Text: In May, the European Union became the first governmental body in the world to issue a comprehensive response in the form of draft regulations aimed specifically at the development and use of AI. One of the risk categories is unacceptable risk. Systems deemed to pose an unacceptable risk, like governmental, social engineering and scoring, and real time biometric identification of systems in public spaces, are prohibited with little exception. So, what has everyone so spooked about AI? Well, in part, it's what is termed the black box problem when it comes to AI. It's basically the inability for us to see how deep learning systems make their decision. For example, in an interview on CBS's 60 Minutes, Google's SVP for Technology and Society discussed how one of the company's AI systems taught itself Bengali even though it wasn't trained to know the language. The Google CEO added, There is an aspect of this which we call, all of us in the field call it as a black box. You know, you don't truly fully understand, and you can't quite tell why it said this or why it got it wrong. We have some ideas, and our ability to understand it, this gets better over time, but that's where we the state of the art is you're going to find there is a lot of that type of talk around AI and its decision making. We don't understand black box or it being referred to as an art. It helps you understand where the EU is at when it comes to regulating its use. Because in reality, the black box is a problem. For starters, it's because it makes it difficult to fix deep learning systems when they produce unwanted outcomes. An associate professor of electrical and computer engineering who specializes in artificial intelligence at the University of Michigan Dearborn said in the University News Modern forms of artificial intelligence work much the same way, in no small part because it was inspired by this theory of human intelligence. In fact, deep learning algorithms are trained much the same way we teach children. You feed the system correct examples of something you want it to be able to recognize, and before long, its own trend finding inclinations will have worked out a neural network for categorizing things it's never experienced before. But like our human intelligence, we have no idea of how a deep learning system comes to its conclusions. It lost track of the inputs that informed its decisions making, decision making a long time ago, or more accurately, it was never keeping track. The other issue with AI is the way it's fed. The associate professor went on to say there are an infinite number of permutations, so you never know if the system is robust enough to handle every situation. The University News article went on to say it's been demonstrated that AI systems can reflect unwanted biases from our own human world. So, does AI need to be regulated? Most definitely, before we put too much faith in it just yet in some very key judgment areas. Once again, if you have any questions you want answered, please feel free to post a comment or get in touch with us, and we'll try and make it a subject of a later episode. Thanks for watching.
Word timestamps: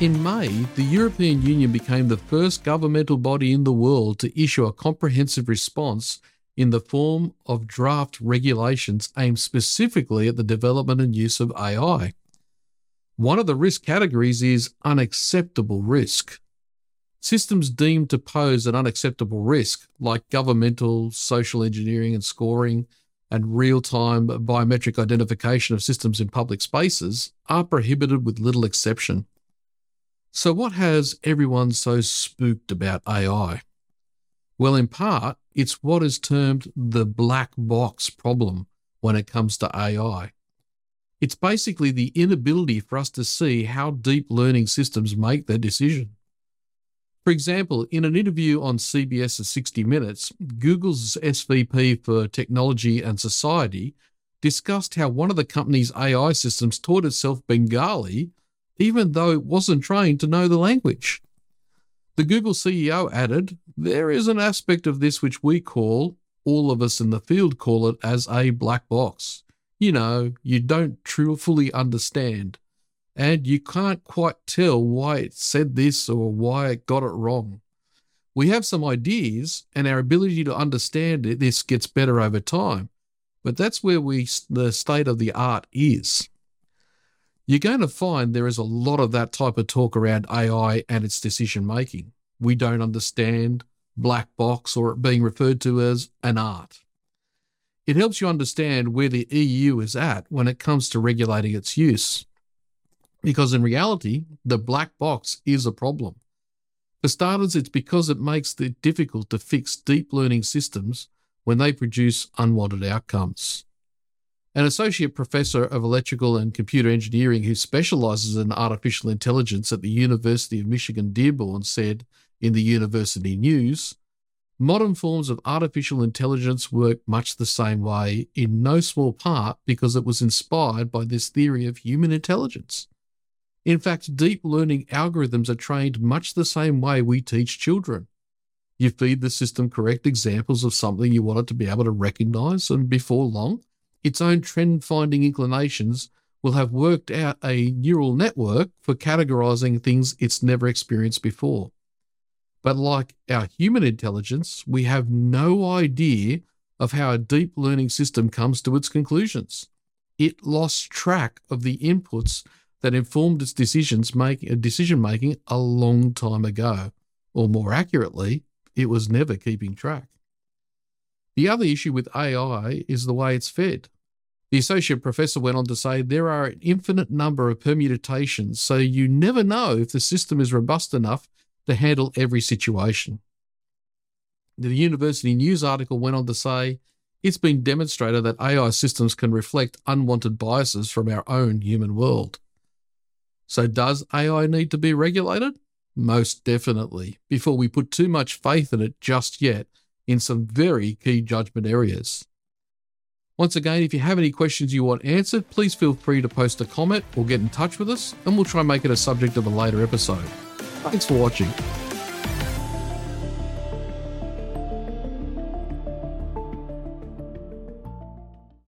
In 0.00 0.22
May, 0.22 0.48
the 0.76 0.82
European 0.82 1.42
Union 1.42 1.72
became 1.72 2.08
the 2.08 2.16
first 2.16 2.64
governmental 2.64 3.18
body 3.18 3.52
in 3.52 3.64
the 3.64 3.72
world 3.72 4.18
to 4.20 4.42
issue 4.42 4.64
a 4.64 4.72
comprehensive 4.72 5.46
response 5.46 6.20
in 6.56 6.70
the 6.70 6.80
form 6.80 7.34
of 7.44 7.66
draft 7.66 8.18
regulations 8.18 9.12
aimed 9.18 9.38
specifically 9.38 10.26
at 10.26 10.36
the 10.36 10.42
development 10.42 11.02
and 11.02 11.14
use 11.14 11.38
of 11.38 11.52
AI. 11.54 12.14
One 13.16 13.38
of 13.38 13.44
the 13.46 13.54
risk 13.54 13.84
categories 13.84 14.42
is 14.42 14.72
unacceptable 14.86 15.82
risk. 15.82 16.40
Systems 17.20 17.68
deemed 17.68 18.08
to 18.08 18.18
pose 18.18 18.66
an 18.66 18.74
unacceptable 18.74 19.42
risk, 19.42 19.86
like 20.00 20.30
governmental, 20.30 21.10
social 21.10 21.62
engineering 21.62 22.14
and 22.14 22.24
scoring, 22.24 22.86
and 23.30 23.54
real 23.54 23.82
time 23.82 24.28
biometric 24.28 24.98
identification 24.98 25.74
of 25.74 25.82
systems 25.82 26.22
in 26.22 26.30
public 26.30 26.62
spaces, 26.62 27.32
are 27.50 27.64
prohibited 27.64 28.24
with 28.24 28.38
little 28.38 28.64
exception. 28.64 29.26
So, 30.32 30.52
what 30.52 30.72
has 30.72 31.18
everyone 31.24 31.72
so 31.72 32.00
spooked 32.00 32.70
about 32.70 33.02
AI? 33.06 33.62
Well, 34.58 34.76
in 34.76 34.86
part, 34.86 35.36
it's 35.54 35.82
what 35.82 36.04
is 36.04 36.20
termed 36.20 36.72
the 36.76 37.04
black 37.04 37.50
box 37.58 38.10
problem 38.10 38.68
when 39.00 39.16
it 39.16 39.26
comes 39.26 39.58
to 39.58 39.76
AI. 39.76 40.32
It's 41.20 41.34
basically 41.34 41.90
the 41.90 42.12
inability 42.14 42.78
for 42.78 42.96
us 42.96 43.10
to 43.10 43.24
see 43.24 43.64
how 43.64 43.90
deep 43.90 44.26
learning 44.30 44.68
systems 44.68 45.16
make 45.16 45.46
their 45.46 45.58
decision. 45.58 46.10
For 47.24 47.32
example, 47.32 47.86
in 47.90 48.04
an 48.04 48.16
interview 48.16 48.62
on 48.62 48.78
CBS's 48.78 49.48
60 49.48 49.82
Minutes, 49.84 50.32
Google's 50.58 51.18
SVP 51.22 52.04
for 52.04 52.28
Technology 52.28 53.02
and 53.02 53.18
Society 53.18 53.94
discussed 54.40 54.94
how 54.94 55.08
one 55.08 55.28
of 55.28 55.36
the 55.36 55.44
company's 55.44 55.92
AI 55.96 56.32
systems 56.32 56.78
taught 56.78 57.04
itself 57.04 57.42
Bengali 57.46 58.30
even 58.80 59.12
though 59.12 59.30
it 59.30 59.44
wasn't 59.44 59.84
trained 59.84 60.18
to 60.18 60.26
know 60.26 60.48
the 60.48 60.58
language. 60.58 61.22
The 62.16 62.24
Google 62.24 62.54
CEO 62.54 63.12
added, 63.12 63.58
There 63.76 64.10
is 64.10 64.26
an 64.26 64.40
aspect 64.40 64.86
of 64.86 64.98
this 64.98 65.22
which 65.22 65.42
we 65.42 65.60
call, 65.60 66.16
all 66.46 66.70
of 66.70 66.80
us 66.80 67.00
in 67.00 67.10
the 67.10 67.20
field 67.20 67.58
call 67.58 67.86
it 67.88 67.96
as 68.02 68.26
a 68.28 68.50
black 68.50 68.88
box. 68.88 69.44
You 69.78 69.92
know, 69.92 70.32
you 70.42 70.60
don't 70.60 71.02
truly 71.04 71.36
fully 71.36 71.72
understand, 71.72 72.58
and 73.14 73.46
you 73.46 73.60
can't 73.60 74.02
quite 74.02 74.36
tell 74.46 74.82
why 74.82 75.18
it 75.18 75.34
said 75.34 75.76
this 75.76 76.08
or 76.08 76.32
why 76.32 76.70
it 76.70 76.86
got 76.86 77.02
it 77.02 77.08
wrong. 77.08 77.60
We 78.34 78.48
have 78.48 78.64
some 78.64 78.84
ideas, 78.84 79.64
and 79.74 79.86
our 79.86 79.98
ability 79.98 80.42
to 80.44 80.56
understand 80.56 81.26
it, 81.26 81.38
this 81.38 81.62
gets 81.62 81.86
better 81.86 82.18
over 82.20 82.40
time, 82.40 82.88
but 83.44 83.58
that's 83.58 83.84
where 83.84 84.00
we 84.00 84.26
the 84.48 84.72
state 84.72 85.08
of 85.08 85.18
the 85.18 85.32
art 85.32 85.66
is 85.70 86.29
you're 87.50 87.58
going 87.58 87.80
to 87.80 87.88
find 87.88 88.32
there 88.32 88.46
is 88.46 88.58
a 88.58 88.62
lot 88.62 89.00
of 89.00 89.10
that 89.10 89.32
type 89.32 89.58
of 89.58 89.66
talk 89.66 89.96
around 89.96 90.24
AI 90.30 90.84
and 90.88 91.04
its 91.04 91.20
decision 91.20 91.66
making. 91.66 92.12
We 92.38 92.54
don't 92.54 92.80
understand 92.80 93.64
black 93.96 94.28
box 94.36 94.76
or 94.76 94.92
it 94.92 95.02
being 95.02 95.20
referred 95.20 95.60
to 95.62 95.80
as 95.80 96.10
an 96.22 96.38
art. 96.38 96.78
It 97.88 97.96
helps 97.96 98.20
you 98.20 98.28
understand 98.28 98.94
where 98.94 99.08
the 99.08 99.26
EU 99.32 99.80
is 99.80 99.96
at 99.96 100.26
when 100.28 100.46
it 100.46 100.60
comes 100.60 100.88
to 100.90 101.00
regulating 101.00 101.56
its 101.56 101.76
use. 101.76 102.24
Because 103.20 103.52
in 103.52 103.62
reality, 103.62 104.26
the 104.44 104.56
black 104.56 104.96
box 105.00 105.42
is 105.44 105.66
a 105.66 105.72
problem. 105.72 106.20
For 107.02 107.08
starters, 107.08 107.56
it's 107.56 107.68
because 107.68 108.08
it 108.08 108.20
makes 108.20 108.54
it 108.60 108.80
difficult 108.80 109.28
to 109.30 109.40
fix 109.40 109.74
deep 109.74 110.12
learning 110.12 110.44
systems 110.44 111.08
when 111.42 111.58
they 111.58 111.72
produce 111.72 112.28
unwanted 112.38 112.84
outcomes. 112.84 113.64
An 114.52 114.64
associate 114.64 115.14
professor 115.14 115.64
of 115.64 115.84
electrical 115.84 116.36
and 116.36 116.52
computer 116.52 116.88
engineering 116.88 117.44
who 117.44 117.54
specializes 117.54 118.36
in 118.36 118.50
artificial 118.50 119.08
intelligence 119.08 119.72
at 119.72 119.80
the 119.80 119.90
University 119.90 120.58
of 120.58 120.66
Michigan 120.66 121.12
Dearborn 121.12 121.62
said 121.62 122.04
in 122.40 122.52
the 122.52 122.62
University 122.62 123.36
News 123.36 123.94
Modern 124.62 124.94
forms 124.94 125.30
of 125.30 125.40
artificial 125.46 126.02
intelligence 126.02 126.70
work 126.70 126.98
much 127.06 127.36
the 127.36 127.46
same 127.46 127.80
way, 127.80 128.28
in 128.34 128.62
no 128.62 128.80
small 128.80 129.14
part 129.14 129.56
because 129.64 129.96
it 129.96 130.04
was 130.04 130.20
inspired 130.20 130.92
by 130.92 131.06
this 131.06 131.30
theory 131.30 131.64
of 131.64 131.78
human 131.78 132.12
intelligence. 132.12 132.86
In 133.64 133.78
fact, 133.78 134.16
deep 134.16 134.42
learning 134.44 134.84
algorithms 134.92 135.48
are 135.48 135.54
trained 135.54 136.00
much 136.00 136.34
the 136.34 136.44
same 136.44 136.82
way 136.82 137.00
we 137.00 137.22
teach 137.22 137.58
children. 137.58 138.08
You 138.78 138.90
feed 138.90 139.22
the 139.22 139.30
system 139.30 139.70
correct 139.70 140.06
examples 140.06 140.62
of 140.62 140.74
something 140.74 141.10
you 141.10 141.22
want 141.22 141.38
it 141.38 141.46
to 141.46 141.54
be 141.54 141.66
able 141.66 141.84
to 141.84 141.90
recognize, 141.90 142.68
and 142.68 142.86
before 142.86 143.24
long, 143.24 143.62
its 144.02 144.20
own 144.20 144.40
trend 144.40 144.84
finding 144.84 145.24
inclinations 145.24 146.10
will 146.42 146.52
have 146.52 146.72
worked 146.72 147.10
out 147.10 147.36
a 147.44 147.70
neural 147.72 148.14
network 148.14 148.70
for 148.80 148.94
categorizing 148.94 149.82
things 149.82 150.16
it's 150.18 150.42
never 150.42 150.66
experienced 150.66 151.22
before. 151.22 151.70
But 152.62 152.76
like 152.76 153.14
our 153.30 153.48
human 153.58 153.84
intelligence, 153.84 154.64
we 154.66 154.84
have 154.84 155.10
no 155.10 155.70
idea 155.70 156.40
of 156.78 156.92
how 156.92 157.12
a 157.12 157.18
deep 157.18 157.52
learning 157.56 157.90
system 157.90 158.30
comes 158.30 158.62
to 158.62 158.76
its 158.76 158.88
conclusions. 158.88 159.68
It 160.18 160.46
lost 160.46 160.90
track 160.90 161.40
of 161.50 161.62
the 161.62 161.78
inputs 161.78 162.44
that 162.80 162.94
informed 162.94 163.42
its 163.42 163.52
decisions 163.52 164.14
making, 164.14 164.60
decision 164.60 165.00
making 165.00 165.36
a 165.46 165.58
long 165.58 166.14
time 166.14 166.44
ago, 166.44 166.92
or 167.34 167.48
more 167.48 167.72
accurately, 167.72 168.44
it 168.74 168.86
was 168.86 169.10
never 169.10 169.36
keeping 169.36 169.74
track. 169.74 170.08
The 171.40 171.48
other 171.48 171.64
issue 171.64 171.94
with 171.94 172.14
AI 172.14 172.84
is 172.86 173.06
the 173.06 173.14
way 173.14 173.34
it's 173.34 173.48
fed. 173.48 173.88
The 174.50 174.58
associate 174.58 175.02
professor 175.02 175.40
went 175.40 175.56
on 175.56 175.64
to 175.68 175.74
say 175.74 176.02
there 176.02 176.28
are 176.28 176.44
an 176.44 176.58
infinite 176.60 177.10
number 177.10 177.48
of 177.48 177.60
permutations, 177.60 178.60
so 178.60 178.76
you 178.76 179.08
never 179.08 179.42
know 179.42 179.78
if 179.78 179.92
the 179.92 180.00
system 180.00 180.38
is 180.38 180.52
robust 180.52 180.92
enough 180.92 181.30
to 181.64 181.74
handle 181.74 182.12
every 182.14 182.42
situation. 182.42 183.20
The 184.58 184.68
University 184.68 185.34
News 185.34 185.64
article 185.64 185.98
went 185.98 186.14
on 186.14 186.26
to 186.26 186.34
say 186.34 186.80
it's 187.22 187.38
been 187.38 187.62
demonstrated 187.62 188.22
that 188.24 188.38
AI 188.38 188.68
systems 188.68 189.14
can 189.14 189.32
reflect 189.32 189.78
unwanted 189.86 190.36
biases 190.36 190.90
from 190.90 191.08
our 191.08 191.24
own 191.26 191.62
human 191.62 191.94
world. 191.94 192.38
So, 193.46 193.66
does 193.66 194.04
AI 194.12 194.46
need 194.46 194.70
to 194.72 194.76
be 194.78 194.92
regulated? 194.92 195.58
Most 195.96 196.44
definitely, 196.44 197.16
before 197.30 197.56
we 197.56 197.66
put 197.66 197.90
too 197.90 198.08
much 198.08 198.34
faith 198.34 198.74
in 198.74 198.82
it 198.82 199.00
just 199.00 199.40
yet 199.40 199.68
in 200.10 200.20
some 200.20 200.46
very 200.46 200.94
key 200.94 201.20
judgment 201.20 201.66
areas. 201.66 202.26
Once 203.38 203.56
again, 203.56 203.82
if 203.82 203.94
you 203.94 204.00
have 204.00 204.18
any 204.18 204.30
questions 204.30 204.74
you 204.74 204.84
want 204.84 205.02
answered, 205.04 205.48
please 205.48 205.74
feel 205.74 205.94
free 205.94 206.20
to 206.20 206.28
post 206.28 206.60
a 206.60 206.64
comment 206.66 207.02
or 207.16 207.24
get 207.24 207.40
in 207.40 207.48
touch 207.48 207.78
with 207.78 207.88
us, 207.88 208.14
and 208.26 208.36
we'll 208.36 208.44
try 208.44 208.60
and 208.60 208.68
make 208.68 208.84
it 208.84 208.90
a 208.90 208.96
subject 208.96 209.36
of 209.38 209.46
a 209.46 209.50
later 209.50 209.82
episode. 209.82 210.24
Thanks 210.82 211.06
for 211.06 211.14
watching. 211.14 211.48